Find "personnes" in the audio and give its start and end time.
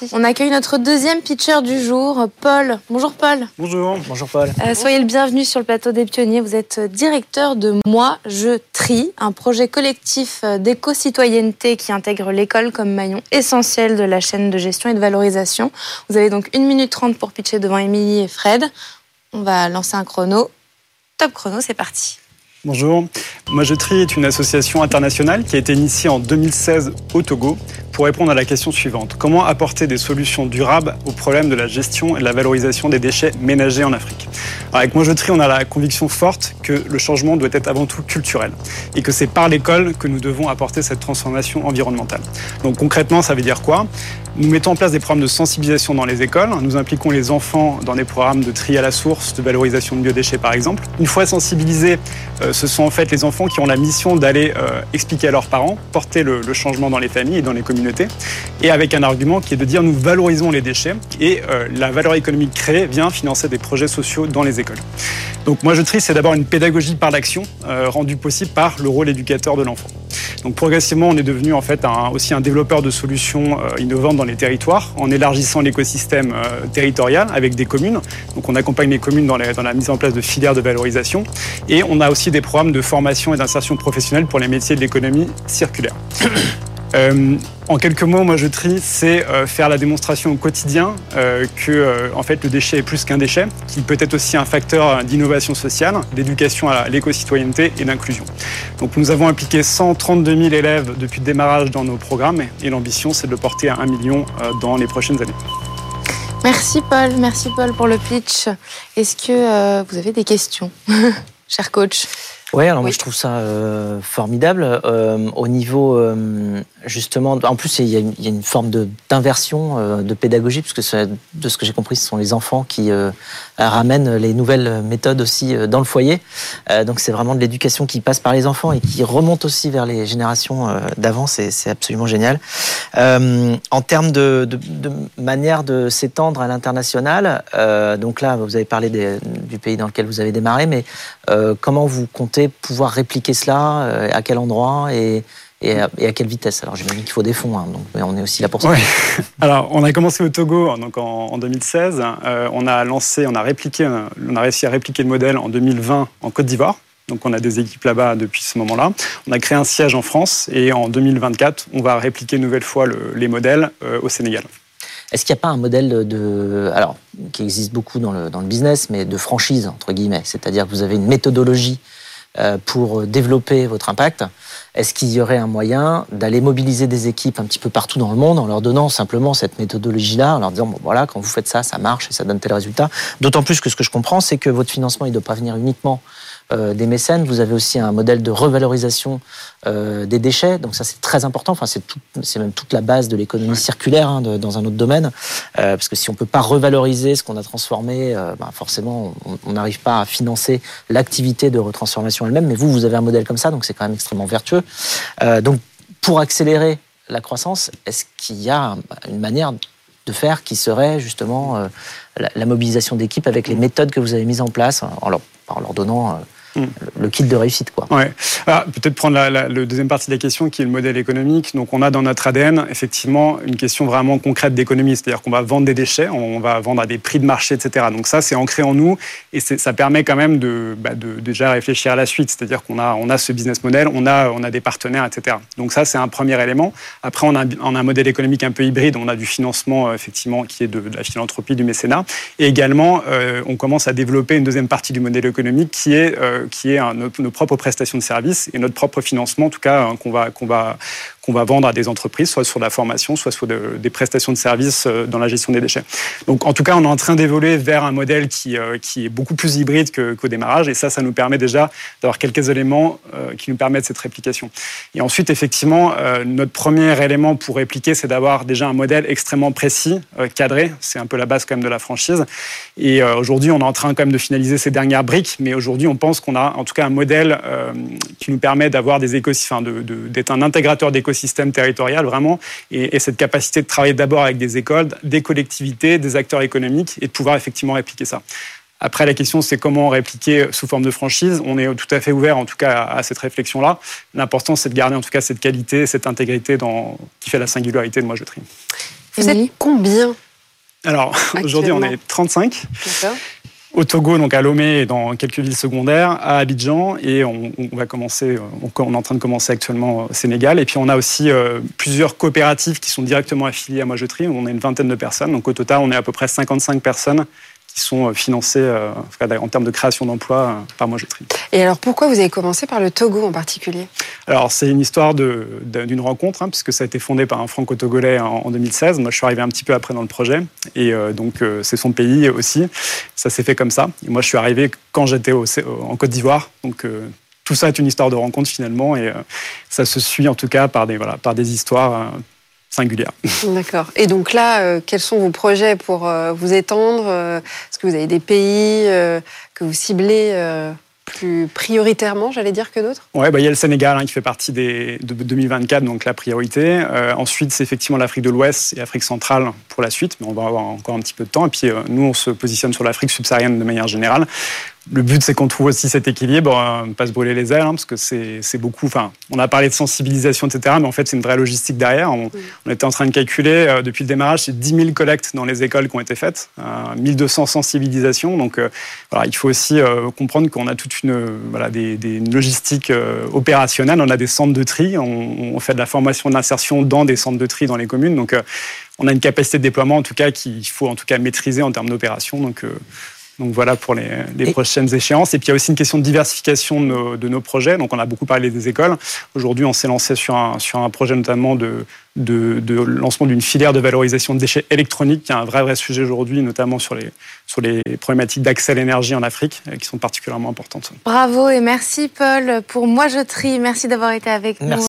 314.94-315.32, 316.82-317.26